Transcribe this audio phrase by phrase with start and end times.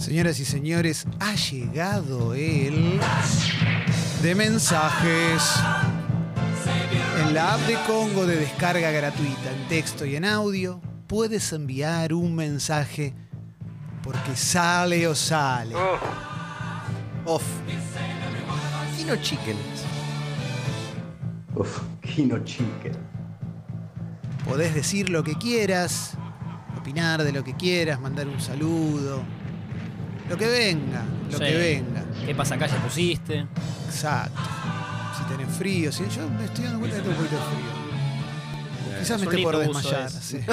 [0.00, 2.98] Señoras y señores, ha llegado el
[4.22, 5.42] de mensajes.
[7.20, 12.14] En la app de Congo de descarga gratuita en texto y en audio, puedes enviar
[12.14, 13.12] un mensaje
[14.02, 15.74] porque sale o sale.
[17.26, 17.44] Off.
[18.96, 19.56] Kino Chicken.
[21.54, 22.96] Uf, Kino Chicken.
[24.48, 26.14] Podés decir lo que quieras,
[26.78, 29.22] opinar de lo que quieras, mandar un saludo.
[30.30, 31.44] Lo que venga, lo Sí.
[31.44, 32.04] que venga.
[32.24, 33.46] ¿Qué pasacalle pusiste?
[33.86, 34.40] Exacto.
[35.18, 37.80] Si tenés frío, si yo me estoy dando cuenta que tengo un poquito de frío.
[39.00, 40.10] Quizás me esté por desmayar.
[40.10, 40.46] Sí, sí,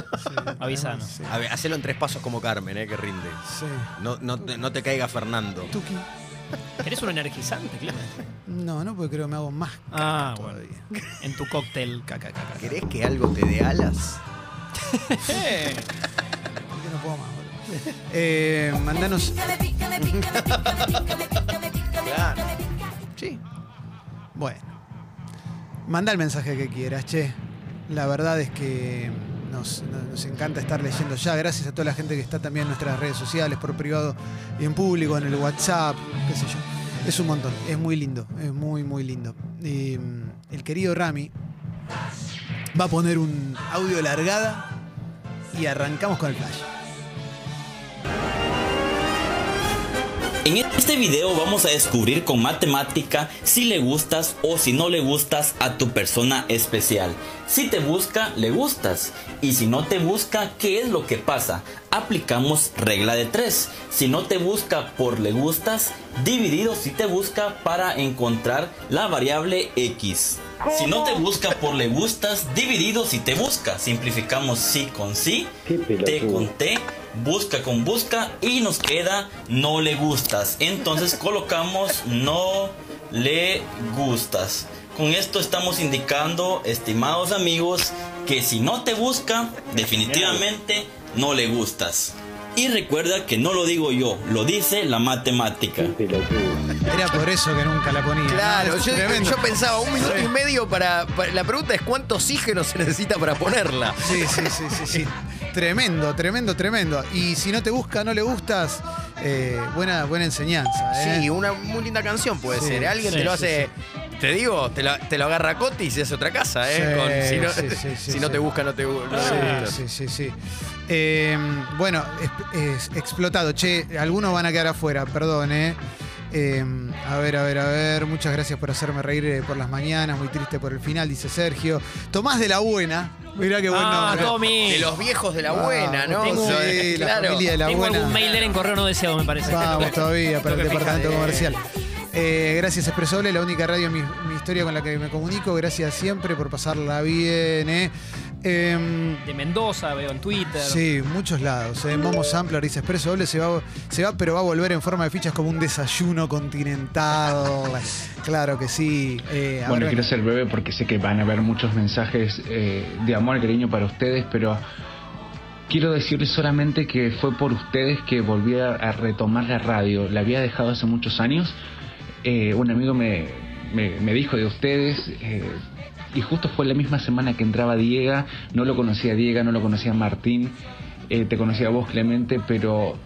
[0.59, 1.05] Avisanos.
[1.05, 3.29] sí, A ver, hacelo en tres pasos como Carmen, eh, que rinde.
[3.59, 3.65] sí.
[4.01, 5.63] No, no, te, no te caiga Fernando.
[5.71, 5.95] Tuki.
[6.83, 8.01] ¿Querés un energizante, Clemen?
[8.47, 10.59] No, no, porque creo que me hago más Ah, caca bueno.
[10.59, 11.07] todavía.
[11.21, 12.01] En tu cóctel.
[12.05, 12.59] Caca, caca, caca.
[12.59, 14.17] ¿Querés que algo te dé alas?
[15.29, 15.75] Eh,
[16.69, 17.27] Porque no puedo más.
[18.13, 19.33] Eh, mandanos.
[23.15, 23.39] Sí.
[24.35, 24.59] Bueno.
[25.87, 27.33] Manda el mensaje que quieras, che.
[27.89, 29.09] La verdad es que
[29.51, 29.83] nos,
[30.25, 31.35] encanta estar leyendo ya.
[31.35, 34.15] Gracias a toda la gente que está también en nuestras redes sociales, por privado
[34.59, 35.95] y en público, en el WhatsApp,
[36.27, 37.07] qué sé yo.
[37.07, 37.53] Es un montón.
[37.69, 38.27] Es muy lindo.
[38.41, 39.33] Es muy, muy lindo.
[39.63, 41.31] Y, mm, el querido Rami
[42.79, 44.69] va a poner un audio largada
[45.57, 46.76] y arrancamos con el flash.
[50.47, 55.01] En este video vamos a descubrir con matemática si le gustas o si no le
[55.01, 57.13] gustas a tu persona especial.
[57.47, 59.11] Si te busca, le gustas.
[59.41, 61.63] Y si no te busca, ¿qué es lo que pasa?
[61.91, 63.69] Aplicamos regla de 3.
[63.89, 65.91] Si no te busca por le gustas,
[66.23, 70.37] dividido si te busca para encontrar la variable x.
[70.77, 73.77] Si no te busca por le gustas, dividido si te busca.
[73.79, 76.79] Simplificamos sí con sí, t con t,
[77.23, 80.57] busca con busca y nos queda no le gustas.
[80.59, 82.69] Entonces colocamos no
[83.11, 83.61] le
[83.95, 84.65] gustas.
[84.95, 87.91] Con esto estamos indicando, estimados amigos,
[88.25, 92.13] que si no te busca, definitivamente no le gustas.
[92.55, 95.83] Y recuerda que no lo digo yo, lo dice la matemática.
[96.91, 98.25] Era por eso que nunca la ponía.
[98.27, 102.79] Claro, yo pensaba un minuto y medio para, para- La pregunta es cuánto oxígeno se
[102.79, 103.93] necesita para ponerla.
[104.07, 105.05] Sí, sí, sí, sí, sí.
[105.57, 107.03] Tremendo, tremendo, tremendo.
[107.15, 108.79] Y si no te busca, no le gustas,
[109.23, 110.91] eh, buena, buena enseñanza.
[111.03, 111.17] ¿eh?
[111.21, 112.85] Sí, una muy linda canción puede Sí, ser.
[112.85, 113.69] Alguien sí, te lo sí, hace.
[114.21, 116.75] Te digo, te lo, te lo agarra Coti y se hace otra casa, ¿eh?
[117.31, 118.33] Sí, Con- si no, sí, sí, sí, si no sí.
[118.33, 119.65] te busca, no te bu- no te gusta.
[119.65, 120.33] Sí, sí, sí, sí.
[120.89, 121.35] Eh,
[121.79, 122.03] bueno,
[122.53, 122.59] es,
[122.89, 123.51] es explotado.
[123.53, 125.73] Che, algunos van a quedar afuera, perdón, ¿eh?
[126.33, 126.63] Eh,
[127.09, 128.05] a ver, a ver, a ver.
[128.05, 130.19] Muchas gracias por hacerme reír eh, por las mañanas.
[130.19, 131.81] Muy triste por el final, dice Sergio.
[132.11, 133.09] Tomás de la Buena.
[133.37, 134.25] Mirá qué buen ah, nombre.
[134.25, 134.71] Tommy.
[134.71, 136.23] De los viejos de la buena, ¿no?
[136.23, 137.27] tengo- O sea, Sí, la claro.
[137.29, 137.97] familia de la Tengo buena.
[137.97, 139.51] algún mail de él en correo no deseado, me parece.
[139.53, 141.15] Vamos todavía para el Tengo que departamento fijar, eh.
[141.21, 141.55] comercial.
[142.13, 145.53] Eh, gracias Expresoble, la única radio en mi, mi historia con la que me comunico.
[145.53, 147.69] Gracias siempre por pasarla bien.
[147.69, 147.91] eh.
[148.43, 150.61] Em, De Mendoza, veo en Twitter.
[150.61, 151.83] sí, muchos lados.
[151.85, 151.97] Eh.
[151.97, 155.03] Momo Sampler dice Expreso Doble se va, se va, pero va a volver en forma
[155.03, 157.45] de fichas como un desayuno continental.
[158.23, 159.19] claro que sí.
[159.31, 162.85] Eh, Bueno, ver, quiero ser breve porque sé que van a haber muchos mensajes eh,
[163.05, 164.57] de amor y cariño para ustedes, pero
[165.69, 170.07] quiero decirles solamente que fue por ustedes que volví a, a retomar la radio.
[170.09, 171.53] La había dejado hace muchos años.
[172.23, 173.27] Eh, un amigo me,
[173.73, 175.43] me- me dijo de ustedes eh,
[176.15, 178.25] y justo fue la misma semana que entraba Diega.
[178.53, 180.51] No lo conocía Diega, no lo conocía Martín.
[181.09, 182.97] eh, te conocía vos, Clemente, pero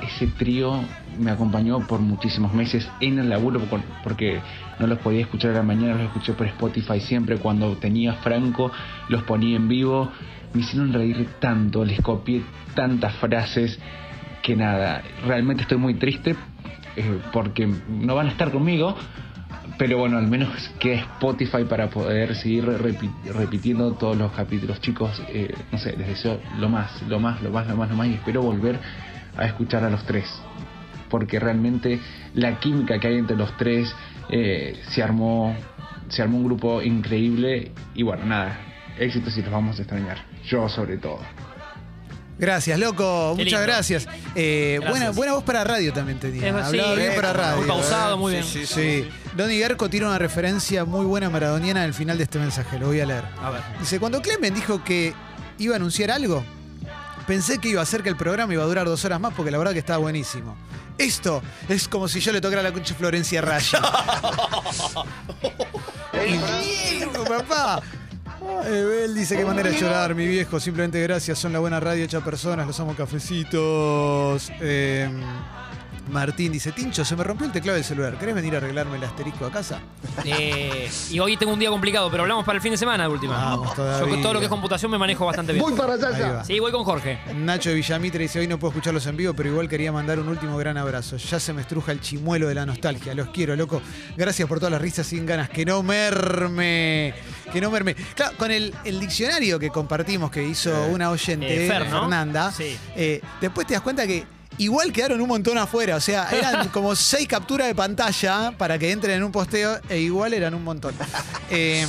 [0.00, 0.80] ese trío
[1.18, 4.38] me acompañó por muchísimos meses en el laburo por- porque
[4.78, 7.36] no los podía escuchar a la mañana, los escuché por Spotify siempre.
[7.38, 8.70] Cuando tenía Franco,
[9.08, 10.08] los ponía en vivo.
[10.54, 12.42] Me hicieron reír tanto, les copié
[12.74, 13.76] tantas frases
[14.40, 16.36] que nada, realmente estoy muy triste
[16.96, 18.96] eh, porque no van a estar conmigo.
[19.78, 20.50] Pero bueno, al menos
[20.80, 24.80] queda Spotify para poder seguir repi- repitiendo todos los capítulos.
[24.80, 27.94] Chicos, eh, no sé, les deseo lo más, lo más, lo más, lo más, lo
[27.96, 28.08] más.
[28.08, 28.80] Y espero volver
[29.36, 30.26] a escuchar a los tres.
[31.08, 32.00] Porque realmente
[32.34, 33.94] la química que hay entre los tres
[34.30, 35.54] eh, se armó.
[36.08, 37.70] Se armó un grupo increíble.
[37.94, 38.58] Y bueno, nada,
[38.98, 40.18] éxitos y los vamos a extrañar.
[40.48, 41.20] Yo sobre todo.
[42.38, 43.34] Gracias, loco.
[43.36, 43.74] Qué Muchas lindo.
[43.74, 44.06] gracias.
[44.34, 44.90] Eh, Gracias.
[44.90, 46.48] Buena, buena voz para radio también tenía.
[46.48, 47.66] Es- Hablaba sí, bien para muy radio.
[47.66, 48.44] pausado, muy bien.
[48.44, 49.08] Sí, sí.
[49.36, 52.78] Donny Garco tira una referencia muy buena maradoniana al final de este mensaje.
[52.78, 53.24] Lo voy a leer.
[53.42, 53.62] A ver.
[53.80, 55.14] Dice, cuando Clemen dijo que
[55.58, 56.44] iba a anunciar algo,
[57.26, 59.50] pensé que iba a ser que el programa iba a durar dos horas más porque
[59.50, 60.56] la verdad que estaba buenísimo.
[60.96, 63.80] Esto es como si yo le tocara la concha a Florencia Raya.
[68.66, 70.60] Ebel dice que manera de llorar, mi viejo.
[70.60, 74.50] Simplemente gracias, son la buena radio hecha personas, los amo cafecitos.
[74.60, 75.08] Eh,
[76.10, 78.18] Martín dice, Tincho, se me rompió el teclado del celular.
[78.18, 79.80] ¿Querés venir a arreglarme el asterisco a casa?
[80.24, 83.10] Eh, y hoy tengo un día complicado, pero hablamos para el fin de semana de
[83.10, 83.36] última.
[83.36, 84.08] Vamos, Yo todavía.
[84.14, 85.62] con todo lo que es computación me manejo bastante bien.
[85.64, 86.44] Voy para allá ya.
[86.44, 87.18] Sí, voy con Jorge.
[87.34, 90.28] Nacho de Villamitre dice, hoy no puedo escucharlos en vivo, pero igual quería mandar un
[90.28, 91.16] último gran abrazo.
[91.18, 93.14] Ya se me estruja el chimuelo de la nostalgia.
[93.14, 93.82] Los quiero, loco.
[94.16, 95.48] Gracias por todas las risas sin ganas.
[95.50, 97.14] Que no merme.
[97.52, 97.94] Que no merme.
[98.14, 102.00] Claro, con el, el diccionario que compartimos que hizo una oyente, Eh, Fer, ¿no?
[102.00, 102.76] Fernanda, Sí.
[102.96, 104.24] eh, después te das cuenta que
[104.58, 105.96] igual quedaron un montón afuera.
[105.96, 109.98] O sea, eran como seis capturas de pantalla para que entren en un posteo e
[109.98, 110.94] igual eran un montón.
[111.50, 111.86] Eh,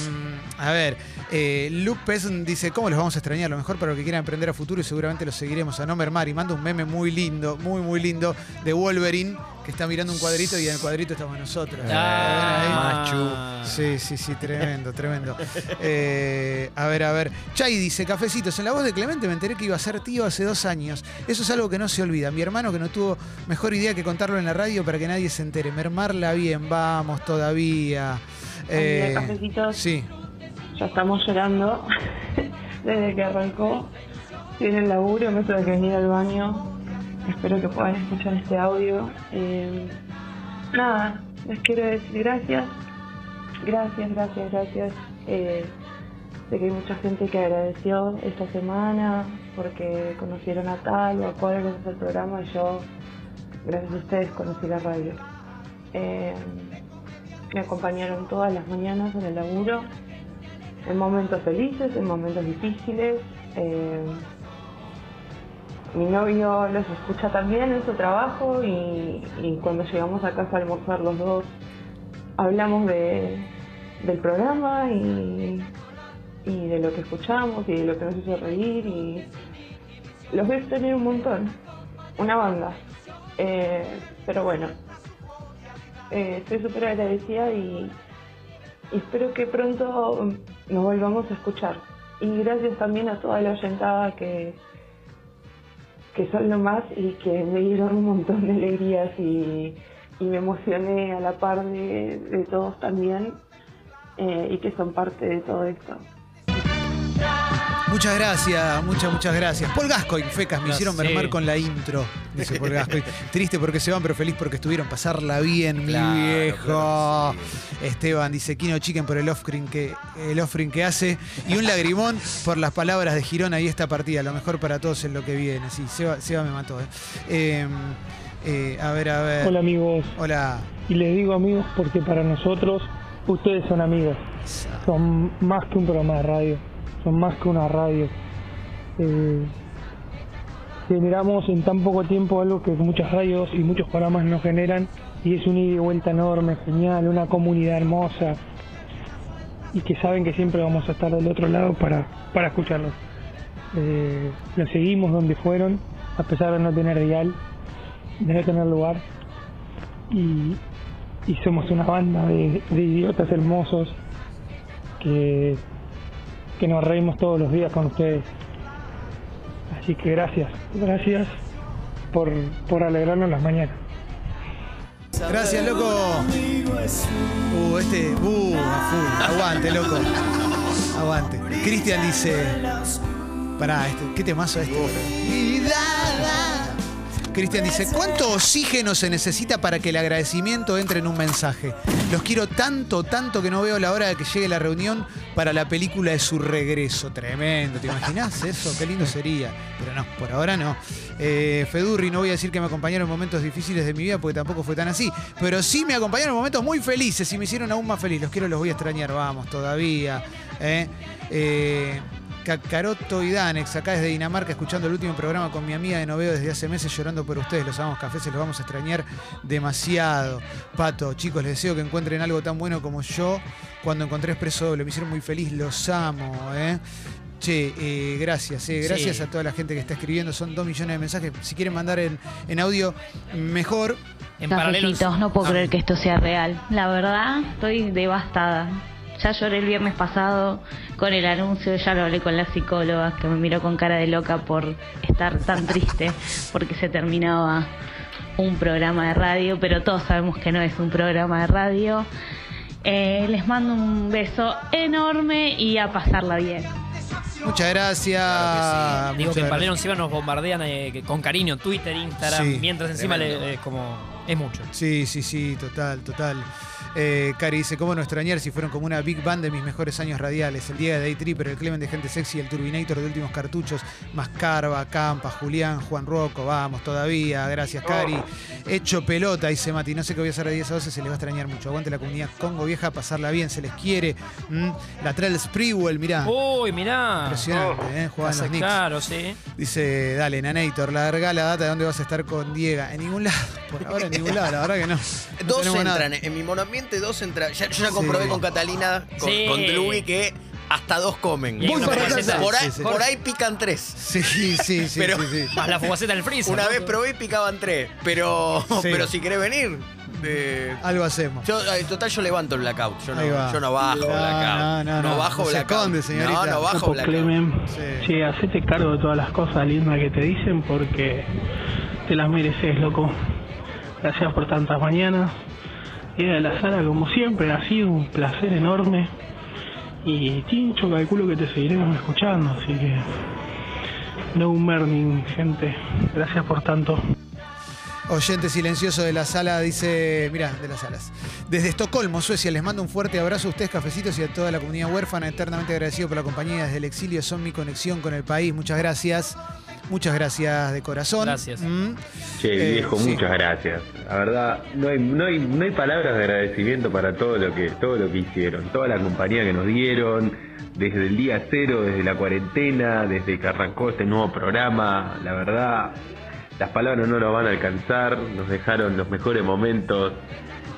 [0.58, 0.96] a ver,
[1.32, 3.50] eh, Luke Pes dice, ¿cómo los vamos a extrañar?
[3.50, 5.96] Lo mejor para los que quieran aprender a futuro y seguramente los seguiremos a no
[5.96, 6.28] mermar.
[6.28, 10.20] Y manda un meme muy lindo, muy, muy lindo de Wolverine que está mirando un
[10.20, 11.80] cuadrito y en el cuadrito estamos nosotros.
[11.92, 15.38] Ah, Sí, sí, sí, tremendo, tremendo.
[15.82, 17.32] Eh, a ver, a ver.
[17.54, 20.26] Chay dice, cafecitos, en la voz de Clemente me enteré que iba a ser tío
[20.26, 21.06] hace dos años.
[21.28, 22.32] Eso es algo que no se olvida.
[22.32, 23.18] Mi hermano que no tuvo
[23.48, 25.72] mejor idea que contarlo en la radio para que nadie se entere.
[25.72, 28.20] Mermarla bien, vamos todavía.
[28.70, 29.78] Eh, cafecitos.
[29.78, 30.04] sí.
[30.80, 31.86] Ya estamos llorando
[32.86, 33.90] desde que arrancó.
[34.62, 36.56] En el laburo, me tuve que venir al baño.
[37.28, 39.10] Espero que puedan escuchar este audio.
[39.34, 39.90] Eh,
[40.72, 42.66] nada, les quiero decir gracias.
[43.66, 44.94] Gracias, gracias, gracias.
[45.28, 45.66] Eh,
[46.50, 49.26] sé que hay mucha gente que agradeció esta semana
[49.58, 52.80] porque conocieron a tal o a cual gracias al programa y yo,
[53.66, 55.12] gracias a ustedes, conocí la radio.
[55.92, 56.34] Eh,
[57.54, 59.82] me acompañaron todas las mañanas en el laburo
[60.88, 63.22] en momentos felices, en momentos difíciles.
[63.56, 64.06] Eh,
[65.96, 69.24] mi novio los escucha también en su trabajo y,
[69.64, 71.46] cuando llegamos a casa a almorzar los dos
[72.38, 73.38] hablamos de,
[74.04, 75.62] del programa y,
[76.46, 79.26] y de lo que escuchamos y de lo que nos hizo reír y
[80.32, 81.50] los voy a un montón,
[82.18, 82.74] una banda.
[83.38, 84.68] Eh, pero bueno,
[86.12, 87.92] eh, estoy súper agradecida y
[88.92, 90.34] espero que pronto
[90.70, 91.76] nos volvamos a escuchar.
[92.22, 94.54] Y gracias también a toda la oyentada que,
[96.16, 99.76] que son lo más y que me dieron un montón de alegrías y,
[100.20, 103.34] y me emocioné a la par de, de todos también
[104.18, 105.96] eh, y que son parte de todo esto.
[107.88, 109.72] Muchas gracias, muchas, muchas gracias.
[109.76, 112.06] Paul Gascoigne, fecas, me hicieron mermar con la intro,
[112.36, 113.08] dice Paul Gascoigne.
[113.32, 114.88] Triste porque se van, pero feliz porque estuvieron.
[114.88, 116.66] Pasarla bien, Claro, mi viejo.
[116.66, 117.36] claro
[117.82, 119.94] Esteban dice Kino Chicken por el offering que
[120.30, 121.18] el offering que hace
[121.48, 124.22] y un lagrimón por las palabras de Girona y esta partida.
[124.24, 125.70] Lo mejor para todos en lo que viene.
[125.70, 126.80] Sí, Seba, Seba me mató.
[126.80, 126.86] eh.
[127.30, 127.68] Eh,
[128.46, 129.48] eh, a ver, a ver.
[129.48, 130.60] Hola amigos, Hola.
[130.88, 132.82] y les digo amigos porque para nosotros
[133.28, 134.16] ustedes son amigos,
[134.86, 136.58] son más que un programa de radio,
[137.04, 138.08] son más que una radio.
[138.98, 139.46] Eh,
[140.88, 144.88] generamos en tan poco tiempo algo que muchas radios y muchos programas no generan
[145.24, 148.34] y es un ida y vuelta enorme, genial, una comunidad hermosa
[149.74, 152.92] y que saben que siempre vamos a estar del otro lado para, para escucharlos.
[153.78, 155.80] Eh, los seguimos donde fueron,
[156.18, 157.34] a pesar de no tener dial,
[158.20, 158.98] de no tener lugar
[160.10, 160.56] y,
[161.28, 163.94] y somos una banda de, de idiotas hermosos
[165.00, 165.56] que,
[166.60, 168.24] que nos reímos todos los días con ustedes.
[169.80, 171.28] Así que gracias, gracias
[172.12, 172.32] por,
[172.68, 173.76] por alegrarnos las mañanas.
[175.30, 176.24] Gracias, loco.
[177.56, 178.14] Uh, este.
[178.22, 179.36] Uh, a full.
[179.36, 179.98] Aguante, loco.
[181.00, 181.40] Aguante.
[181.64, 182.34] Cristian dice.
[183.58, 184.74] Pará, este, ¿qué temazo este?
[187.32, 191.74] Cristian dice, ¿cuánto oxígeno se necesita para que el agradecimiento entre en un mensaje?
[192.12, 195.06] Los quiero tanto, tanto que no veo la hora de que llegue la reunión
[195.36, 197.12] para la película de su regreso.
[197.12, 198.74] Tremendo, ¿te imaginas eso?
[198.78, 199.54] Qué lindo sería.
[199.80, 200.76] Pero no, por ahora no.
[201.20, 204.18] Eh, Fedurri, no voy a decir que me acompañaron en momentos difíciles de mi vida
[204.18, 205.12] porque tampoco fue tan así.
[205.40, 208.22] Pero sí me acompañaron en momentos muy felices y me hicieron aún más feliz.
[208.22, 210.24] Los quiero, los voy a extrañar, vamos, todavía.
[210.60, 210.88] ¿eh?
[211.30, 212.00] Eh,
[212.58, 216.32] Cacaroto y Danex, acá desde Dinamarca, escuchando el último programa con mi amiga de Noveo
[216.32, 217.64] desde hace meses, llorando por ustedes.
[217.64, 219.06] Los amamos cafés, se los vamos a extrañar
[219.44, 220.42] demasiado.
[220.76, 223.40] Pato, chicos, les deseo que encuentren algo tan bueno como yo
[223.84, 224.84] cuando encontré Expreso Doble.
[224.84, 226.80] Me hicieron muy feliz, los amo, ¿eh?
[227.40, 229.22] Che, eh, gracias, eh, gracias Sí.
[229.24, 230.34] a toda la gente que está escribiendo.
[230.34, 231.32] Son dos millones de mensajes.
[231.42, 232.96] Si quieren mandar en, en audio,
[233.36, 233.96] mejor.
[234.40, 234.90] En paralelo.
[235.20, 235.52] No puedo Ah.
[235.52, 236.60] creer que esto sea real.
[236.72, 238.70] La verdad, estoy devastada.
[239.22, 240.62] Ya lloré el viernes pasado
[240.98, 244.08] con el anuncio, ya lo hablé con la psicóloga que me miró con cara de
[244.08, 244.76] loca por
[245.08, 246.12] estar tan triste
[246.54, 247.66] porque se terminaba
[248.38, 252.06] un programa de radio, pero todos sabemos que no es un programa de radio.
[252.86, 256.64] Eh, les mando un beso enorme y a pasarla bien.
[257.44, 259.18] Muchas gracias.
[259.18, 259.50] Digo Muchas que en gracias.
[259.50, 262.58] Palero encima nos bombardean eh, que- con cariño en Twitter, Instagram, Sí.
[262.62, 263.98] mientras encima le, es como.
[264.28, 264.62] Es mucho.
[264.72, 266.38] Sí, sí, sí, total, total.
[266.96, 270.00] Eh, Cari dice, ¿cómo no extrañar si fueron como una big band de mis mejores
[270.00, 270.70] años radiales?
[270.70, 273.82] El Diego de Day Tripper, el Clemen de Gente Sexy, el Turbinator de Últimos Cartuchos,
[274.14, 278.20] Mascarva, Campa, Julián, Juan Rocco, vamos, todavía, gracias Cari.
[278.68, 281.00] Hecho pelota, dice Mati, no sé qué voy a hacer de 10 a 12, se
[281.02, 281.70] les va a extrañar mucho.
[281.70, 284.16] Aguante la comunidad Congo Vieja, pasarla bien, se les quiere.
[284.50, 284.70] Mm,
[285.04, 286.26] La trae el Sprewell, mirá.
[286.28, 287.22] Uy, mirá.
[287.26, 288.08] Impresionante, ¿eh?
[288.10, 288.66] Juegan Hace los Knicks.
[288.66, 289.36] Claro, sí.
[289.58, 292.84] Dice, dale, Nanator, larga la data de dónde vas a estar con Diego.
[292.92, 293.38] En ningún lado,
[293.72, 295.00] por ahora en ningún lado, la verdad que no.
[295.40, 296.06] No Dos nada.
[296.06, 296.44] entran, en mi
[297.54, 298.30] Ya- yo ya comprobé Sí.
[298.30, 299.46] con Catalina, con, Sí.
[299.48, 299.60] con
[300.04, 300.34] que
[300.70, 301.58] hasta dos comen.
[301.62, 302.34] Y hay Voy una para fugaceta.
[302.34, 302.44] casa.
[302.44, 302.84] Por ahí, Sí, sí.
[302.84, 303.80] por ahí pican tres.
[303.82, 305.46] Sí, sí, sí, sí, Pero- sí.
[305.56, 306.54] Más la fugaceta del freezer.
[306.54, 306.70] Una ¿no?
[306.70, 307.90] vez probé y picaban tres.
[308.04, 308.90] Pero, Sí.
[308.92, 309.80] pero si querés venir,
[310.24, 311.46] eh, Algo hacemos.
[311.48, 313.00] yo, en total yo levanto el blackout.
[313.06, 313.48] Yo Ahí va.
[313.48, 314.60] no, yo no bajo No, blackout.
[314.60, 315.18] no, no, no.
[315.18, 315.78] bajo No se blackout.
[315.80, 316.34] esconde, señorita.
[316.34, 317.16] No, no bajo Capo blackout.
[317.16, 318.06] Clemen, Sí.
[318.08, 321.26] che, hacete cargo de todas las cosas lindas que te dicen porque
[322.08, 323.12] te las mereces, loco.
[324.04, 325.32] Gracias por tantas mañanas.
[326.20, 329.08] Y de la sala, como siempre, ha sido un placer enorme.
[330.06, 332.98] Y Tincho, calculo que te seguiremos escuchando, así que.
[334.36, 335.76] No burning, gente.
[336.14, 337.00] Gracias por tanto.
[338.10, 341.12] Oyente silencioso de la sala dice, mira, de las salas.
[341.50, 344.60] Desde Estocolmo, Suecia, les mando un fuerte abrazo a ustedes, cafecitos, y a toda la
[344.60, 345.28] comunidad huérfana.
[345.30, 347.22] Eternamente agradecido por la compañía desde el exilio.
[347.22, 348.54] Son mi conexión con el país.
[348.54, 349.38] Muchas gracias.
[349.90, 351.26] Muchas gracias de corazón.
[351.28, 351.62] Gracias.
[351.62, 351.96] Mm.
[352.42, 353.10] Che, Eh, viejo, sí.
[353.12, 353.82] muchas gracias.
[354.10, 357.70] La verdad, no hay, no hay, no hay palabras de agradecimiento para todo lo que,
[357.80, 360.32] todo lo que hicieron, toda la compañía que nos dieron,
[360.76, 365.20] desde el día cero, desde la cuarentena, desde que arrancó este nuevo programa.
[365.24, 365.92] La verdad,
[366.58, 370.14] las palabras no nos van a alcanzar, nos dejaron los mejores momentos.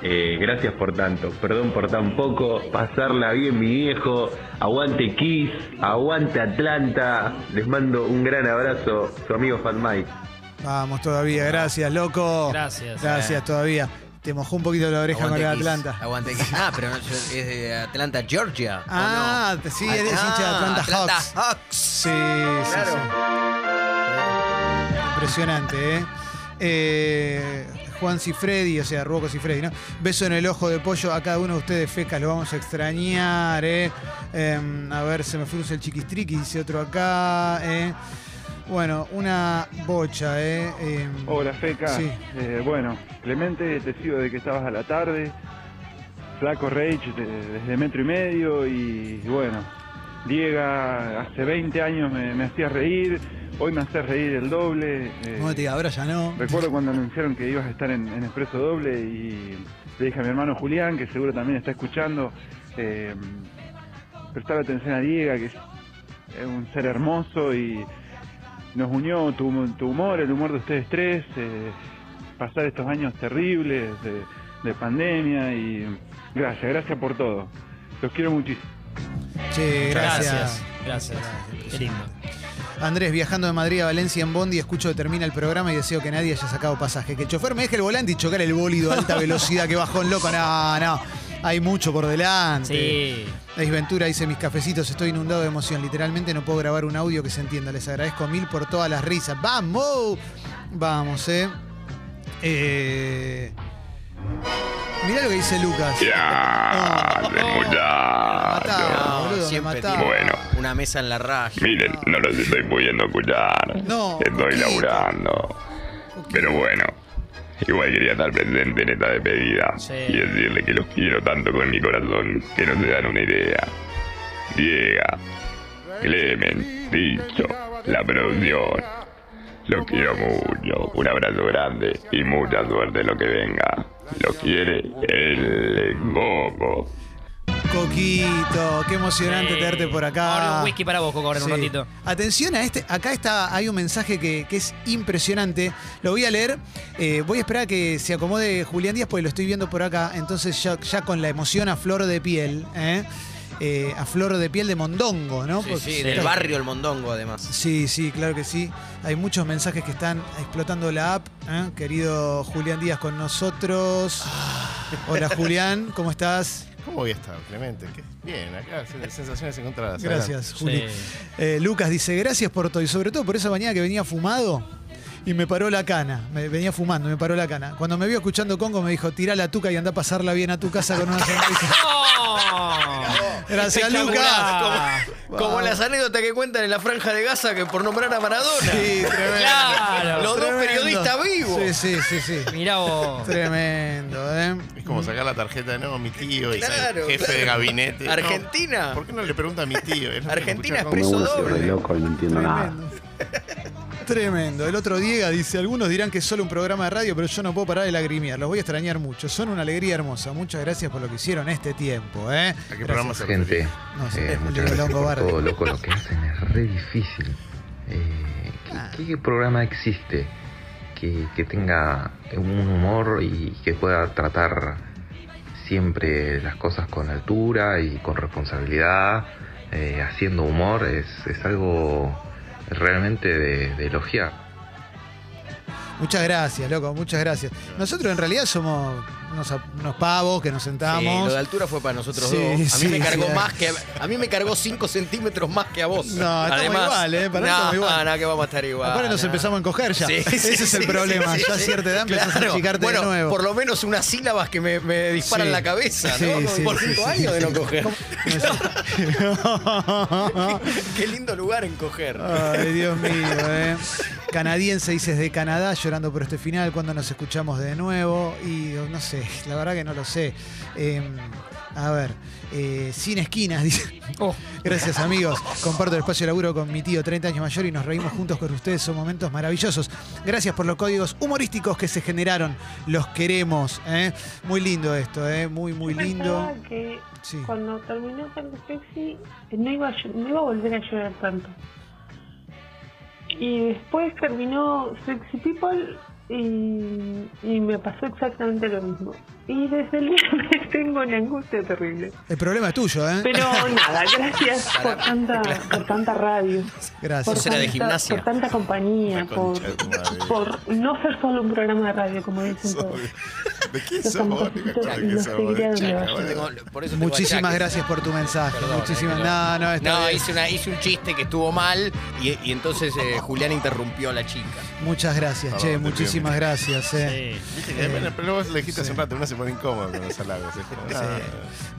[0.02, 6.42] Eh, gracias por tanto, perdón por tan poco, pasarla bien mi viejo, aguante Kiss, aguante
[6.42, 10.31] Atlanta, les mando un gran abrazo, su amigo Mike.
[10.64, 12.50] Vamos todavía, gracias, loco.
[12.52, 13.02] Gracias.
[13.02, 13.90] Gracias todavía.
[14.22, 15.98] Te mojó un poquito la oreja con el Kiss, Atlanta.
[16.00, 16.48] Aguante Kiss.
[16.54, 18.82] Ah, pero no, es de Atlanta, Georgia.
[18.82, 19.72] ¿o Ah, no?
[19.72, 21.32] sí, eres hincha de Atlanta Hawks.
[21.36, 21.76] Hawks.
[21.76, 22.92] Sí, sí, Claro.
[22.92, 22.98] sí.
[25.14, 26.06] Impresionante, ¿eh?
[26.60, 27.66] Eh,
[28.00, 29.72] Juan Cifredi, o sea, Ruoco Cifredi, ¿no?
[30.02, 32.58] Beso en el ojo de pollo a cada uno de ustedes, fecas, lo vamos a
[32.58, 33.92] extrañar, ¿eh?
[34.34, 37.94] Em, a ver, se me frunce el chiquistriqui, dice otro acá, ¿eh?
[38.72, 40.72] Bueno, una bocha, ¿eh?
[40.80, 42.10] Em, Hola Feca, Sí.
[42.38, 45.30] Eh, bueno, Clemente, te sigo de que estabas a la tarde,
[46.40, 49.60] Flaco Rage de- desde metro y medio y bueno,
[50.26, 53.20] Diega, hace 20 años me, me hacías reír,
[53.60, 55.08] hoy me haces reír el doble.
[55.26, 55.74] eh, ¿Cómo te digo?
[55.74, 56.34] Ahora ya no.
[56.40, 59.58] recuerdo cuando anunciaron que ibas a estar en, en Expreso Doble y
[60.00, 62.32] le dije a mi hermano Julián, que seguro también está escuchando,
[62.78, 63.14] eh,
[64.34, 65.54] prestar atención a Diega, que es
[66.46, 67.84] un ser hermoso y
[68.76, 71.72] nos unió tu, tu humor, el humor de ustedes tres, eh,
[72.38, 74.24] pasar estos años terribles de,
[74.64, 75.86] de pandemia y
[76.34, 77.48] gracias, gracias por todo.
[78.02, 78.66] Los quiero muchísimo.
[79.54, 80.64] Che, gracias.
[80.86, 81.18] Gracias.
[81.18, 81.20] Gracias.
[81.72, 82.04] Qué lindo.
[82.82, 86.02] Andrés, viajando de Madrid a Valencia en Bondi, escucho que termina el programa y deseo
[86.02, 87.16] que nadie haya sacado pasaje.
[87.16, 89.76] Que el chofer me deje el volante y chocar el bólido a alta velocidad que
[89.76, 90.32] bajó en loco.
[90.32, 91.00] No, no.
[91.44, 92.68] Hay mucho por delante.
[92.68, 93.26] Sí.
[93.56, 95.82] Ace Ventura dice, mis cafecitos, estoy inundado de emoción.
[95.82, 97.72] Literalmente no puedo grabar un audio que se entienda.
[97.72, 99.42] Les agradezco mil por todas las risas.
[99.42, 100.18] ¡Vamos!
[100.72, 101.50] Vamos, eh.
[102.42, 103.52] eh...
[105.08, 106.00] Mirá lo que dice Lucas.
[106.00, 107.20] Ya.
[108.54, 110.34] Mataba, boludo, siempre tiene Bueno.
[110.58, 111.56] una mesa en la raya.
[111.62, 113.82] Miren, no los estoy pudiendo escuchar.
[113.86, 115.56] No, Estoy laburando.
[116.32, 116.86] Pero bueno,
[117.68, 119.74] igual quería estar presente en esta despedida.
[119.78, 119.94] Sí.
[120.10, 123.68] Y decirle que los quiero tanto con mi corazón que no se dan una idea.
[124.56, 125.18] Diega,
[126.02, 127.48] Clemen, Dicho,
[127.86, 128.84] la producción.
[129.68, 130.92] Los quiero mucho.
[130.96, 133.86] Un abrazo grande y mucha suerte en lo que venga.
[134.20, 136.88] Lo quiere el Bobo.
[137.74, 139.60] Coquito, qué emocionante Sí.
[139.60, 140.34] tenerte por acá.
[140.34, 141.56] Ahora un whisky para vos, Coco, ahora en un Sí.
[141.56, 141.88] ratito.
[142.06, 145.72] Atención a este, acá está, hay un mensaje que, que es impresionante.
[146.02, 146.60] Lo voy a leer.
[147.00, 149.84] Eh, voy a esperar a que se acomode Julián Díaz, porque lo estoy viendo por
[149.84, 150.12] acá.
[150.16, 153.04] Entonces ya, ya con la emoción a flor de piel, ¿eh?
[153.64, 155.62] Eh, a flor de piel de Mondongo, ¿no?
[155.62, 157.42] Sí, Porque sí, está- del barrio El Mondongo, además.
[157.52, 158.72] Sí, sí, claro que sí.
[159.04, 161.28] Hay muchos mensajes que están explotando la app.
[161.48, 161.70] ¿eh?
[161.76, 164.24] Querido Julián Díaz con nosotros.
[165.08, 166.68] Hola Julián, ¿cómo estás?
[166.86, 167.86] ¿Cómo voy a estar, Clemente?
[167.96, 168.04] ¿Qué?
[168.24, 170.02] Bien, acá sensaciones encontradas.
[170.02, 170.56] Gracias, Sí.
[170.60, 170.84] Juli.
[171.38, 174.68] Eh, Lucas dice, gracias por todo y sobre todo por esa mañana que venía fumado
[175.26, 176.22] y me paró la cana.
[176.34, 177.76] Me venía fumando, me paró la cana.
[177.78, 180.50] Cuando me vio escuchando Congo me dijo, tirá la tuca y anda a pasarla bien
[180.52, 181.76] a tu casa con una sonrisa.
[183.50, 185.08] Gracias, Lucas.
[185.28, 188.72] Como las anécdotas que cuentan en la franja de Gaza que por nombrar a Maradona.
[188.72, 189.38] Sí, tremendo.
[189.40, 190.24] Claro.
[190.24, 191.60] Los dos periodistas vivos.
[191.74, 192.40] Sí, sí, sí, sí.
[192.54, 193.24] Mirá vos.
[193.26, 194.56] Tremendo, ¿eh?
[194.76, 197.40] Es como sacar la tarjeta de nuevo mi tío y ser Claro, jefe claro.
[197.40, 198.04] de gabinete.
[198.06, 198.92] No, Argentina.
[198.94, 200.10] ¿Por qué no le pregunta a mi tío?
[200.22, 201.66] No Argentina expreso cómo- doble.
[201.68, 202.92] loco y no entiendo Tremendo.
[204.12, 204.68] Tremendo.
[204.68, 207.44] El otro Diego dice, algunos dirán que es solo un programa de radio, pero yo
[207.44, 208.38] no puedo parar de lagrimear.
[208.38, 209.30] Los voy a extrañar mucho.
[209.30, 210.34] Son una alegría hermosa.
[210.34, 212.50] Muchas gracias por lo que hicieron este tiempo, ¿eh?
[212.50, 213.68] ¿A qué programa se Gente?
[213.98, 215.66] No sé, eh, muchas gracias Longo por todo, loco.
[215.66, 217.36] Lo que hacen es re difícil.
[217.88, 218.52] Eh,
[218.98, 220.28] ¿qué, qué programa existe
[221.00, 224.76] que, que tenga un humor y que pueda tratar
[225.68, 229.26] siempre las cosas con altura y con responsabilidad,
[229.72, 230.84] eh, haciendo humor?
[230.86, 232.31] Es, es algo
[232.72, 234.32] realmente de, elogiar.
[236.00, 237.52] Muchas gracias, loco, muchas gracias.
[237.78, 241.28] Nosotros en realidad somos unos, unos pavos que nos Sí, sentamos.
[241.28, 242.54] lo de altura fue para nosotros Sí, dos.
[242.54, 245.82] A mí sí, me cargó más que a mí me cargó 5 centímetros más que
[245.82, 246.06] a vos.
[246.08, 247.30] No, estamos igual, ¿eh?
[247.30, 248.06] Para no, estamos igual.
[248.06, 248.92] no, que vamos a estar igual.
[248.92, 249.26] Aparte nos no.
[249.28, 250.08] empezamos a encoger ya.
[250.08, 251.38] Ese es el problema.
[251.38, 252.48] ya a cierta edad empezás Claro.
[252.48, 253.30] a achicarte bueno, de nuevo.
[253.30, 256.64] por lo menos unas sílabas que me, me disparan la cabeza, ¿no?
[256.64, 257.84] por sí, 5 sí, años de no coger.
[257.84, 257.96] ¿Cómo
[260.98, 262.20] Qué lindo lugar en coger.
[262.22, 263.12] Ay, Dios mío,
[263.50, 263.78] ¿eh?
[264.32, 266.72] Canadiense dices de Canadá llorando por este final.
[266.72, 268.36] cuando nos escuchamos de nuevo?
[268.46, 270.34] Y no sé, la verdad que no lo sé.
[270.76, 271.02] Eh,
[271.76, 272.12] a ver,
[272.52, 274.02] eh, sin esquinas, dice.
[274.20, 274.36] Oh.
[274.64, 275.40] Gracias amigos.
[275.64, 278.38] Comparto el espacio de laburo con mi tío, 30 años mayor, y nos reímos juntos
[278.38, 278.82] con ustedes.
[278.82, 279.90] Son momentos maravillosos.
[280.26, 282.56] Gracias por los códigos humorísticos que se generaron.
[282.88, 283.82] Los queremos.
[283.88, 284.12] ¿eh?
[284.44, 285.48] Muy lindo esto, ¿eh?
[285.48, 286.52] muy, muy lindo.
[286.68, 287.38] que Sí.
[287.46, 289.16] cuando terminó Santo Sexy
[289.52, 291.48] no iba, a, no iba a volver a llorar tanto.
[293.40, 295.98] Y después terminó Sexy People
[296.32, 299.12] y, y me pasó exactamente lo mismo.
[299.48, 302.12] Y desde el viernes tengo una angustia terrible.
[302.30, 303.20] El problema es tuyo, ¿eh?
[303.24, 303.44] Pero
[303.76, 306.64] nada, gracias por tanta, por tanta radio.
[307.02, 307.26] Gracias.
[307.26, 308.16] Por Será de tanta, gimnasia.
[308.16, 309.60] por tanta compañía, por,
[310.28, 313.00] por no ser solo un programa de radio, como dicen todos.
[313.74, 314.52] ¿De qué somos?
[316.98, 318.58] Muchísimas gracias por tu mensaje.
[318.60, 319.20] Perdón, Muchísimas.
[319.20, 322.52] eh, No, no, está No, hice, una, hice un chiste que estuvo mal y, y
[322.52, 324.46] entonces eh, Julián interrumpió a la chica.
[324.84, 325.78] Muchas gracias, che.
[325.78, 326.94] Muchísimas gracias.
[326.94, 327.40] eh.
[327.56, 330.02] Viste que, bueno, pero vos le dijiste hace un rato, uno se pone incómodo con
[330.02, 330.56] los halagos.
[330.56, 331.18] es como, ah,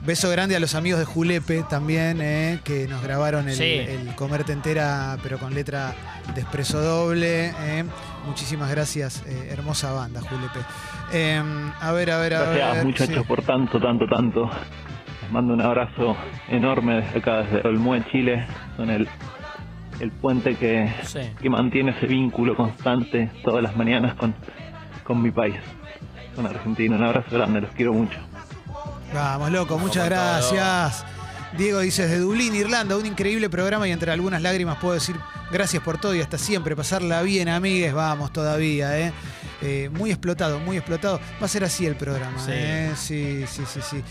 [0.05, 3.63] Beso grande a los amigos de Julepe también, eh, que nos grabaron el, Sí.
[3.63, 5.93] el Comerte Entera, pero con letra
[6.35, 7.53] de expreso doble.
[7.59, 7.85] eh.
[8.25, 10.59] Muchísimas gracias, eh, hermosa banda, Julepe.
[11.13, 11.41] Eh,
[11.79, 12.85] a ver, a ver, a Gracias ver.
[12.85, 13.23] muchachos sí.
[13.27, 14.49] por tanto, tanto, tanto.
[15.21, 16.17] Les mando un abrazo
[16.49, 18.45] enorme desde acá, desde Olmué, Chile.
[18.75, 19.07] Son el,
[20.01, 21.19] el puente que, Sí.
[21.41, 24.33] que mantiene ese vínculo constante todas las mañanas con,
[25.03, 25.55] con mi país,
[26.35, 26.95] con Argentina.
[26.95, 28.17] Un abrazo grande, los quiero mucho.
[29.13, 31.05] Vamos, loco, muchas gracias.
[31.57, 35.15] Diego dice, desde Dublín, Irlanda, un increíble programa y entre algunas lágrimas puedo decir
[35.51, 36.75] gracias por todo y hasta siempre.
[36.75, 39.13] Pasarla bien, amigues, vamos todavía, ¿eh?
[39.61, 41.19] Eh, muy explotado, muy explotado.
[41.41, 42.51] Va a ser así el programa, Sí.
[42.53, 42.91] ¿eh?
[42.95, 44.03] Sí, sí, sí, sí.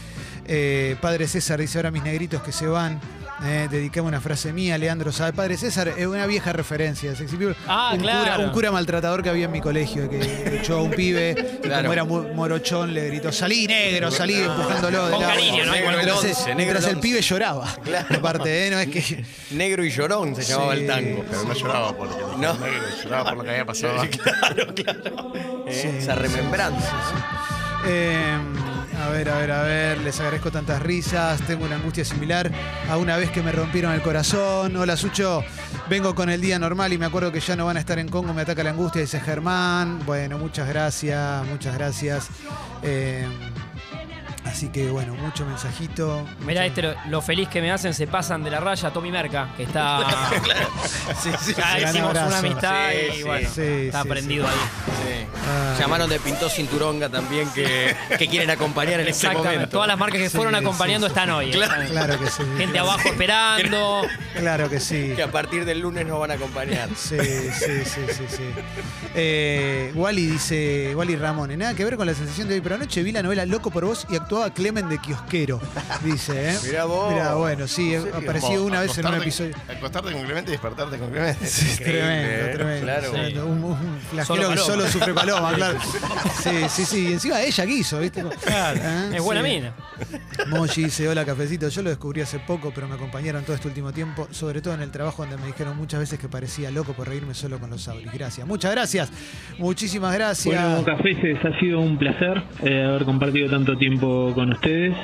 [0.46, 3.00] Eh, Padre César dice, ahora mis negritos que se van.
[3.44, 5.32] Eh, dedicame una frase mía, Leandro Sabe.
[5.32, 7.56] Padre César es una vieja referencia de Sexy People.
[7.66, 8.20] Ah, un, claro.
[8.34, 11.66] cura, un cura maltratador que había en mi colegio, que echó a un pibe, y
[11.66, 11.82] Claro.
[11.82, 15.02] como era morochón, le gritó, salí negro, salí empujándolo.
[15.06, 15.34] del Con agua".
[15.34, 15.72] cariño, ¿no?
[15.72, 17.66] Negro el once, mientras pibe lloraba.
[17.82, 18.16] Claro.
[18.16, 18.70] Aparte, ¿eh?
[18.70, 19.24] no es que.
[19.52, 20.80] Negro y llorón se llamaba Sí.
[20.82, 21.24] el tango.
[21.28, 22.54] Pero no lloraba por lo que No.
[22.54, 24.02] negro, lloraba por lo que había pasado.
[24.22, 25.32] Claro, claro.
[25.66, 26.92] Eh, Sí, esa remembranza.
[27.86, 28.38] Eh,
[29.02, 31.40] a ver, a ver, a ver, les agradezco tantas risas.
[31.42, 32.50] Tengo una angustia similar
[32.88, 34.76] a una vez que me rompieron el corazón.
[34.76, 35.42] Hola, Sucho.
[35.90, 38.08] Vengo con el día normal y me acuerdo que ya no van a estar en
[38.08, 38.32] Congo.
[38.32, 40.00] Me ataca la angustia, dice Germán.
[40.06, 42.28] Bueno, muchas gracias, muchas gracias.
[42.82, 43.26] Eh,
[44.44, 46.26] así que, bueno, mucho mensajito.
[46.40, 49.10] Mirá, mucho- este, lo, lo feliz que me hacen, se pasan de la raya Tommy
[49.10, 50.00] Merca, que está.
[51.22, 51.84] Sí, sí, ya sí.
[51.84, 53.22] hicimos una amistad Sí, y sí.
[53.22, 55.26] bueno, Sí, está sí, prendido ahí.
[55.78, 59.48] Llamaron de Pintó Cinturonga también que, que quieren acompañar en este Exactamente.
[59.56, 59.72] momento.
[59.72, 61.10] Todas las marcas que Sí, fueron acompañando sí.
[61.12, 61.50] están hoy.
[61.50, 61.82] Claro.
[61.88, 62.42] Claro que sí.
[62.58, 64.02] Gente abajo esperando.
[64.36, 65.12] Claro que sí.
[65.14, 66.88] Que a partir del lunes nos van a acompañar.
[66.96, 68.42] Sí, sí, sí, sí, sí.
[69.14, 73.02] Eh, Wally dice, Wally Ramón, nada que ver con la sensación de hoy, pero anoche
[73.02, 75.60] vi la novela Loco por Vos y actuó actuaba Clemen de Kiosquero,
[76.02, 76.58] dice, ¿eh?
[76.64, 77.12] Mirá vos.
[77.12, 78.16] Mirá, bueno, sí, ¿En serio?
[78.18, 79.54] apareció Como una vez en un acostarte- episodio.
[79.68, 81.46] Acostarte con Clemente y despertarte con Clemente.
[81.46, 82.50] Sí, es tremendo, ¿eh?
[82.54, 82.82] tremendo.
[82.82, 83.10] Claro.
[83.10, 83.46] tremendo.
[83.46, 84.66] Un, un flagelo que Paloma.
[84.66, 85.78] solo sufre Paloma, claro.
[86.42, 87.08] Sí, sí, sí.
[87.08, 88.24] Y encima ella quiso, ¿viste?
[88.48, 88.72] Ah,
[89.14, 89.48] Es buena sí.
[89.48, 89.74] mina.
[90.48, 93.92] Mochi dice, hola cafecito, yo lo descubrí hace poco, pero me acompañaron todo este último
[93.92, 97.06] tiempo, sobre todo en el trabajo donde me dijeron muchas veces que parecía loco por
[97.06, 98.10] reírme solo con los auris.
[98.10, 99.10] Gracias, muchas gracias,
[99.58, 100.54] muchísimas gracias.
[100.54, 104.96] Bueno, Cafeses, ha sido un placer eh, haber compartido tanto tiempo con ustedes.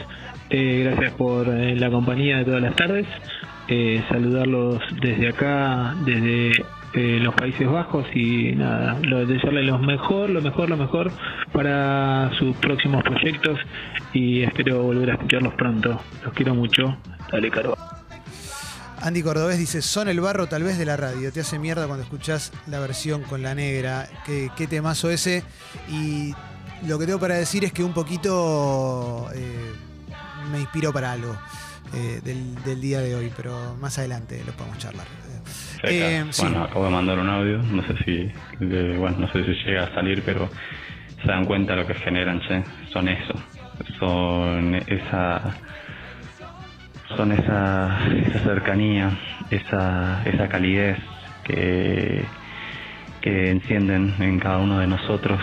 [0.51, 3.07] Eh, gracias por eh, la compañía de todas las tardes.
[3.69, 6.53] Eh, saludarlos desde acá, desde
[7.21, 11.13] los Países Bajos y nada, lo, desearles lo mejor, lo mejor, lo mejor
[11.53, 13.59] para sus próximos proyectos
[14.13, 16.01] y espero volver a escucharlos pronto.
[16.25, 16.97] Los quiero mucho.
[17.31, 17.77] Dale, Caro.
[19.01, 22.03] Andy Cordobés dice, son el barro tal vez de la radio, te hace mierda cuando
[22.03, 24.09] escuchás la versión con la negra.
[24.25, 25.45] Qué, qué temazo ese.
[25.89, 26.35] Y
[26.87, 29.73] lo que tengo para decir es que un poquito eh,
[30.53, 31.37] me inspiró para algo
[31.95, 35.07] eh, del, del día de hoy, pero más adelante lo podemos charlar.
[35.85, 36.43] Eh, sí.
[36.43, 38.33] Bueno, acabo de mandar un audio, no sé si,
[38.97, 40.49] bueno, no sé si llega a salir, pero
[41.23, 42.41] se dan cuenta lo que generan,
[42.93, 43.35] son eso,
[43.99, 45.57] son esa,
[47.17, 49.19] son esa, esa cercanía,
[49.51, 50.99] esa, esa calidez
[51.45, 52.25] que,
[53.21, 55.41] que encienden en cada uno de nosotros,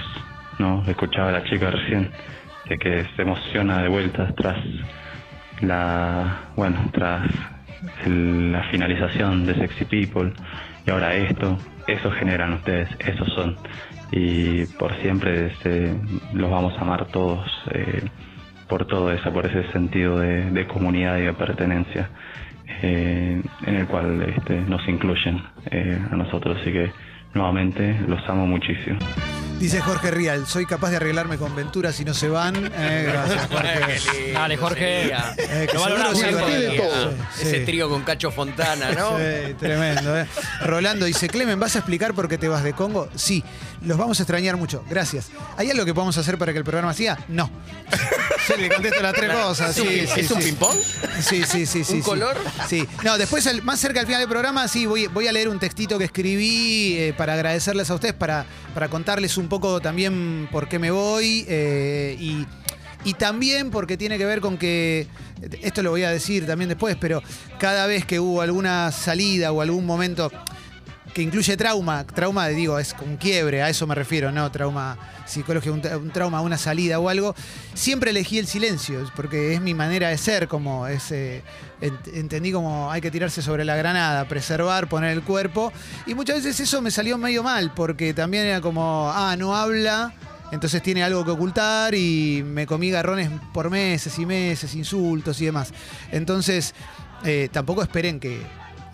[0.59, 0.83] ¿no?
[0.87, 2.09] Escuchaba a la chica recién,
[2.69, 4.57] de que se emociona de vuelta tras
[5.61, 7.29] la, bueno, tras
[8.05, 10.33] el- la finalización de Sexy People
[10.85, 13.57] y ahora esto, eso generan ustedes, esos son.
[14.11, 15.93] Y por siempre este,
[16.33, 18.03] los vamos a amar todos eh,
[18.67, 22.09] por todo eso, por ese sentido de, comunidad y de pertenencia
[22.81, 25.41] eh, en el cual este, nos incluyen
[25.71, 26.57] eh, a nosotros.
[26.61, 26.91] Así que
[27.33, 28.97] nuevamente los amo muchísimo.
[29.59, 32.71] Dice Jorge Rial, soy capaz de arreglarme con Ventura si no se van.
[32.75, 34.31] Eh, gracias, Jorge.
[34.33, 35.05] Dale, Jorge.
[35.07, 36.77] Eh, que Lo seguro valoramos, sí, ¿eh?
[36.77, 37.15] Jorge.
[37.41, 37.65] Ese Sí.
[37.65, 39.17] trío con Cacho Fontana, ¿no?
[39.17, 40.27] Sí, tremendo, ¿eh?
[40.61, 43.07] Rolando dice, Clemen, ¿vas a explicar por qué te vas de Congo?
[43.15, 43.43] Sí,
[43.81, 45.29] los vamos a extrañar mucho, gracias.
[45.57, 47.17] ¿Hay algo que podamos hacer para que el programa siga?
[47.29, 47.49] No.
[48.49, 49.71] Yo le contesto las tres cosas.
[49.75, 50.47] ¿Es un sí, ping- sí, ¿Es un sí.
[50.51, 50.77] ping-pong?
[51.21, 51.93] Sí, sí, sí, sí.
[51.93, 52.01] ¿Un sí.
[52.01, 52.37] color?
[52.67, 52.87] Sí.
[53.03, 55.97] No, después, más cerca al final del programa, sí, voy, voy a leer un textito
[55.97, 60.79] que escribí eh, para agradecerles a ustedes, para, para contarles un poco también por qué
[60.79, 62.45] me voy eh, y,
[63.03, 65.08] y también porque tiene que ver con que,
[65.62, 67.21] esto lo voy a decir también después, pero
[67.60, 70.31] cada vez que hubo alguna salida o algún momento
[71.15, 75.73] que incluye trauma, trauma, digo, es un quiebre, a eso me refiero, no trauma psicológico,
[75.73, 77.34] un, tra- un trauma, una salida o algo,
[77.73, 81.41] siempre elegí el silencio, porque es mi manera de ser, como es, eh,
[81.82, 85.71] ent- entendí como hay que tirarse sobre la granada, preservar, poner el cuerpo,
[86.06, 90.13] y muchas veces eso me salió medio mal, porque también era como, ah, no habla,
[90.51, 95.45] entonces tiene algo que ocultar y me comí garrones por meses y meses, insultos y
[95.45, 95.73] demás.
[96.12, 96.75] Entonces,
[97.23, 98.41] eh, tampoco esperen que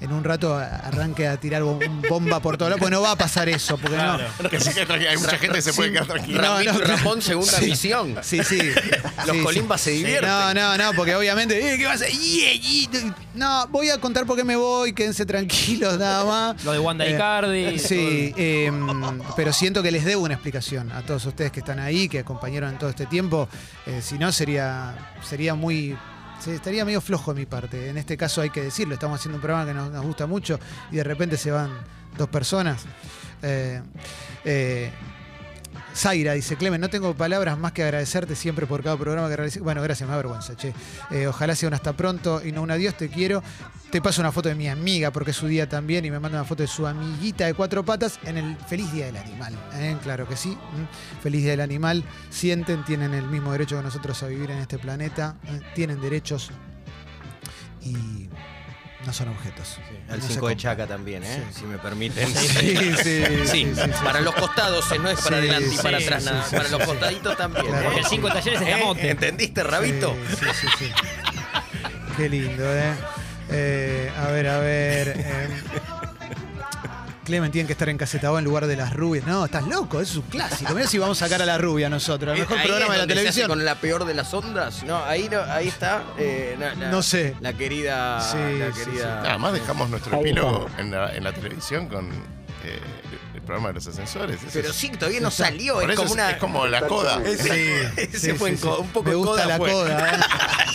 [0.01, 3.15] en un rato arranque a tirar bom- bomba por todo lado, porque no va a
[3.15, 4.23] pasar eso, porque Claro.
[4.41, 4.49] no.
[4.49, 6.41] Que se quede tranquila, hay mucha gente que se puede quedar tranquila.
[6.41, 6.97] Ramiro claro.
[6.97, 7.65] Ramón, segunda Sí.
[7.65, 8.15] misión.
[8.23, 8.59] Sí, sí.
[9.27, 9.91] Los Sí, colimbas sí.
[9.91, 10.29] se divierten.
[10.29, 12.17] No, no, no, porque obviamente, eh, ¿qué vas a hacer?
[12.17, 13.15] Yeah, yeah.
[13.35, 16.63] No, voy a contar por qué me voy, quédense tranquilos nada más.
[16.63, 17.79] Lo de Wanda Eh, Icardi.
[17.79, 18.71] Sí, eh,
[19.35, 22.71] pero siento que les debo una explicación a todos ustedes que están ahí, que acompañaron
[22.71, 23.47] en todo este tiempo.
[23.85, 25.95] Eh, si no, sería, sería muy.
[26.41, 27.89] Se- estaría medio flojo de mi parte.
[27.89, 30.59] En este caso hay que decirlo, estamos haciendo un programa que nos, gusta mucho
[30.91, 31.69] y de repente se van
[32.17, 32.83] dos personas.
[33.41, 33.81] Eh,
[34.45, 34.91] eh,
[35.95, 39.61] Zaira dice, Clemen, no tengo palabras más que agradecerte siempre por cada programa que realices.
[39.61, 40.73] Bueno, gracias, me da vergüenza, che.
[41.11, 43.43] Eh, ojalá sea un hasta pronto y no un adiós, te quiero.
[43.91, 46.37] Te paso una foto de mi amiga porque es su día también y me manda
[46.37, 49.53] una foto de su amiguita de cuatro patas en el Feliz Día del Animal.
[49.73, 49.97] ¿eh?
[50.01, 50.57] Claro que sí.
[51.21, 52.05] Feliz Día del Animal.
[52.29, 55.35] Sienten, tienen el mismo derecho que nosotros a vivir en este planeta.
[55.45, 55.59] ¿eh?
[55.75, 56.51] Tienen derechos
[57.81, 58.29] y
[59.05, 59.77] no son objetos.
[60.09, 60.57] Se 5 de.
[60.57, 61.43] Chaca también, ¿eh?
[61.53, 61.59] Sí.
[61.61, 62.27] si me permiten.
[62.35, 63.91] Sí, sí, sí, sí, sí.
[64.03, 66.43] para los costados, eh, no es para Sí, adelante y para atrás sí, nada.
[66.45, 66.87] sí, para sí, los sí.
[66.87, 67.65] costaditos también.
[67.65, 67.79] Claro.
[67.81, 67.83] ¿eh?
[67.85, 68.71] Porque el cinco de talleres es ¿Eh?
[68.71, 69.09] Damonte.
[69.09, 70.15] ¿Entendiste, Rabito?
[70.29, 70.91] Sí, sí, sí, sí.
[72.17, 72.93] Qué lindo, ¿eh?
[73.49, 75.13] Eh, A ver, a ver.
[75.17, 75.47] eh,
[77.31, 77.97] Clemen tienen que estar en
[78.39, 79.25] en lugar de las rubias.
[79.25, 80.73] No, estás loco, eso es un clásico.
[80.73, 82.33] Mira si vamos a sacar a la rubia nosotros.
[82.33, 83.47] El mejor Ahí programa es de la donde se hace televisión.
[83.47, 84.83] con la peor de las ondas.
[84.83, 86.03] No, ahí, no, ahí está.
[86.17, 87.35] eh, la- la- No sé.
[87.39, 88.19] La querida.
[88.19, 89.21] Sí, la sí, querida.
[89.21, 92.09] Además dejamos nuestro epílogo en la, en la televisión con
[92.65, 92.79] eh,
[93.33, 94.35] el programa de los ascensores.
[94.35, 95.79] Eso Pero sí, todavía no salió.
[95.79, 96.31] Es eso como una.
[96.31, 97.21] es como la coda.
[97.25, 99.71] Ese, Sí, ese sí, fue co- un poco Me en gusta coda la fue.
[99.71, 100.19] coda, ¿eh?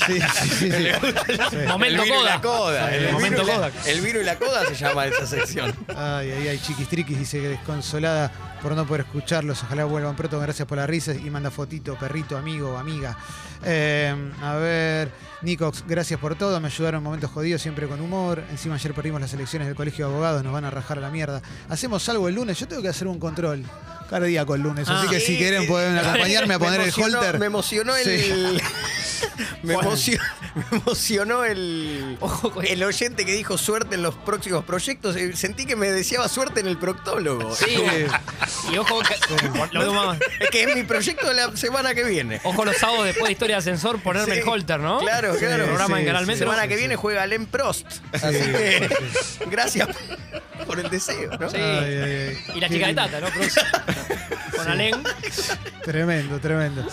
[0.07, 0.21] Sí,
[0.59, 1.57] sí, sí.
[1.69, 2.43] Momento el vino y la Kodak.
[2.43, 2.95] coda.
[2.95, 3.87] El, momento vino y la- Kodak.
[3.87, 5.75] el vino y la coda se llama esa sección.
[5.89, 8.31] Ay, ay, ay, chiquistriquis dice que desconsolada
[8.63, 9.63] por no poder escucharlos.
[9.65, 11.17] Ojalá vuelvan pronto, gracias por las risas.
[11.17, 13.17] Y manda fotito, perrito, amigo, amiga.
[13.65, 15.11] Eh, a ver,
[15.43, 16.61] Nicox, gracias por todo.
[16.61, 18.43] Me ayudaron en momentos jodidos, siempre con humor.
[18.51, 21.11] Encima ayer perdimos las elecciones del colegio de abogados, nos van a rajar a la
[21.11, 21.43] mierda.
[21.69, 23.65] Hacemos algo el lunes, yo tengo que hacer un control
[24.07, 24.89] cardíaco el lunes.
[24.89, 25.11] Así Ah.
[25.11, 27.39] que si quieren pueden acompañarme a poner el holter.
[27.39, 28.03] Me emocionó Sí.
[28.11, 28.63] el.
[29.63, 30.23] Me, emocionó,
[30.71, 35.17] me emocionó el, Ojo con- el oyente que dijo suerte en los próximos proyectos.
[35.17, 37.55] Eh, Sentí que me deseaba suerte en el proctólogo.
[37.57, 37.77] Sí.
[38.73, 39.17] Y ojo, que,
[39.73, 42.41] lo veo más- Es que es mi proyecto de la semana que viene.
[42.45, 44.99] ojo los sábados después de Historia de Ascensor, ponerme Sí, el holter, ¿no?
[44.99, 45.65] Claro, Sí, claro.
[45.65, 47.87] programa en sí, Canal sí, La semana que viene juega Len Prost.
[48.13, 48.89] Así que
[49.51, 49.89] gracias
[50.67, 51.51] por el deseo, ¿no?
[51.51, 51.57] Sí.
[51.57, 52.39] Ay, ay, ay.
[52.55, 53.31] Y la chica de Tata, ¿no?
[53.31, 53.55] Cruz?
[54.57, 54.95] Con Alén.
[55.85, 56.85] Tremendo, tremendo.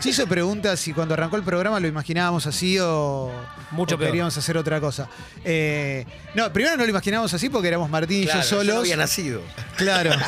[0.00, 3.30] Chiso pregunta si cuando arrancó el programa lo imaginábamos así o,
[3.70, 5.08] Mucho o queríamos hacer otra cosa.
[5.44, 8.74] Eh, no, primero no lo imaginábamos así porque éramos Martín y Claro, yo yo solos.
[8.74, 9.42] no había nacido.
[9.76, 10.10] Claro.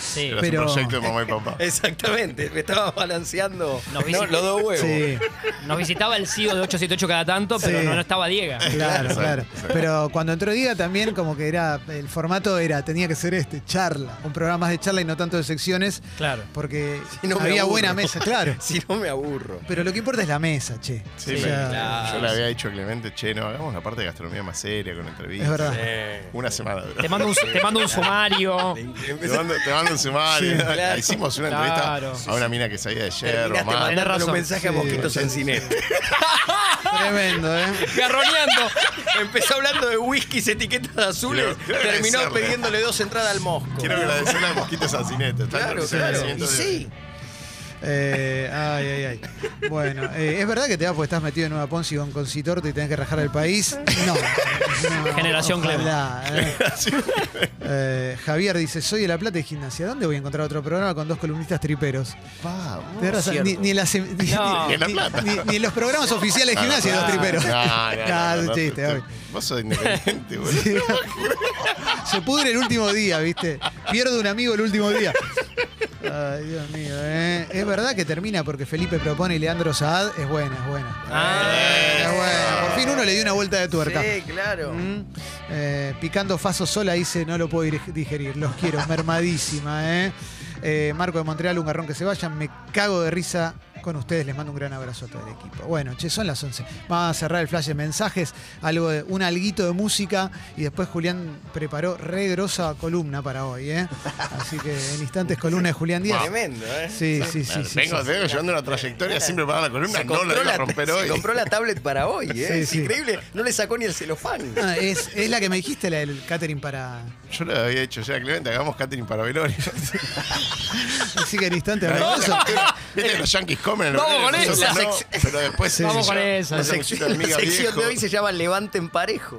[0.00, 0.30] Sí.
[0.40, 1.56] Pero- un proyecto de mamá y papá.
[1.58, 2.50] Exactamente.
[2.50, 4.78] Me estaba balanceando Nos no, visita- los dos huevos.
[4.80, 5.18] Sí,
[5.66, 7.84] Nos visitaba el CEO de 878 cada tanto, pero Sí.
[7.84, 8.54] no, no estaba Diego.
[8.70, 9.42] claro, Sí, claro.
[9.54, 9.66] sí.
[9.72, 13.62] Pero cuando entró Diego también como que era, el formato era, tenía que ser este,
[13.66, 14.18] charla.
[14.24, 16.00] Un programa más de charla y no tanto de secciones.
[16.16, 16.37] Claro.
[16.52, 17.72] Porque Si no me había aburro.
[17.72, 18.54] buena mesa, claro.
[18.60, 19.60] Si no me aburro.
[19.68, 21.02] Pero lo que importa es la mesa, che.
[21.16, 22.14] Sí, O pero sea, claro.
[22.16, 24.94] yo le había dicho a Clemente, che, no, hagamos una parte de gastronomía más seria,
[24.94, 25.44] con entrevistas.
[25.46, 25.74] Es verdad.
[25.78, 27.00] Eh, Una semana duró.
[27.00, 28.74] Te mando un, te mando un sumario.
[28.74, 30.56] Te mando, te mando un sumario.
[30.58, 30.98] Sí, claro.
[30.98, 32.06] Hicimos una Claro.
[32.08, 34.28] entrevista a una mina que sabía de yerba, Terminaste mandando Tenés razón.
[34.28, 35.44] un mensaje a Sí, Mosquitos sí, en sí.
[36.98, 37.66] Tremendo, ¿eh?
[37.96, 38.62] Garroneando.
[39.20, 41.44] Empezó hablando de whiskies, etiquetas azules.
[41.44, 42.40] Quiero- quiero terminó agradecerle.
[42.40, 43.68] pidiéndole dos entradas al Mosco.
[43.78, 45.46] Quiero agradecerle a Mosquitos Sacinete.
[45.46, 46.28] Claro, claro.
[46.36, 46.88] Y sí.
[47.82, 49.20] Eh, ay, ay, ay.
[49.68, 52.68] Bueno, eh, ¿es verdad que te vas porque estás metido en una Ponzi con Concitorte
[52.70, 53.78] y tenés que rajar el país?
[54.06, 54.14] No.
[54.14, 56.54] no, Generación ojalá, eh.
[57.60, 59.86] Eh, Javier dice, soy de La Plata y Gimnasia.
[59.86, 62.16] ¿Dónde voy a encontrar otro programa con dos columnistas triperos?
[63.00, 63.50] Tenés razón, cierto.
[63.50, 64.68] ni, ni en las ni- No.
[64.68, 65.22] ni- Ni en La ni- Plata.
[65.22, 67.44] ni- en los programas oficiales de Gimnasia hay dos triperos.
[67.46, 67.56] No,
[68.36, 69.04] no, no, chiste, no.
[69.32, 70.62] Vos sos independiente, boludo.
[70.62, 70.74] Sí.
[72.10, 73.60] Se pudre el último día, ¿viste?
[73.92, 75.12] Pierdo un amigo el último día.
[76.12, 77.46] Ay, Dios mío, ¿eh?
[77.50, 81.02] Es verdad que termina porque Felipe propone y Leandro Saad es buena, es buena.
[81.10, 81.42] Ah,
[82.00, 82.60] Es buena.
[82.68, 84.02] Por fin uno le dio una vuelta de tuerca.
[84.02, 84.72] Sí, claro.
[84.74, 85.04] Mm.
[85.50, 90.12] Eh, picando faso sola dice no lo puedo ir- digerir, los quiero, mermadísima, ¿eh?
[90.62, 94.26] Eh, Marco de Montreal, un garrón que se vayan, me cago de risa con ustedes,
[94.26, 95.64] les mando un gran abrazo a todo el equipo.
[95.64, 96.64] Bueno, che, son las 11.
[96.88, 100.88] Vamos a cerrar el flash de mensajes, algo de, un alguito de música y después
[100.88, 103.88] Julián preparó re grosa columna para hoy, ¿eh?
[104.38, 106.20] Así que en instantes columna de Julián Díaz.
[106.22, 106.88] Tremendo, ¿eh?
[106.90, 107.64] Sí, sí, sí.
[107.64, 108.08] sí, vengo, sí.
[108.08, 110.04] vengo llevando una trayectoria sin preparar la columna.
[110.04, 111.08] No la compró, iba a la, romper se hoy.
[111.08, 112.34] compró la tablet para hoy, ¿eh?
[112.34, 112.78] Sí, es sí.
[112.80, 113.20] increíble.
[113.34, 114.40] No le sacó ni el celofán.
[114.62, 117.02] Ah, es, es la que me dijiste, la del catering para.
[117.30, 119.56] Yo le había dicho ya Clemente, hagamos catering para velorio.
[121.16, 121.90] Así que en instantes.
[121.98, 122.16] No.
[122.94, 123.96] Viste los yankees comen.
[123.96, 124.74] Vamos con esa
[125.22, 125.80] Pero después.
[125.82, 126.56] Vamos con esa.
[126.56, 129.36] La sección, de hoy se llama Levanten Parejo.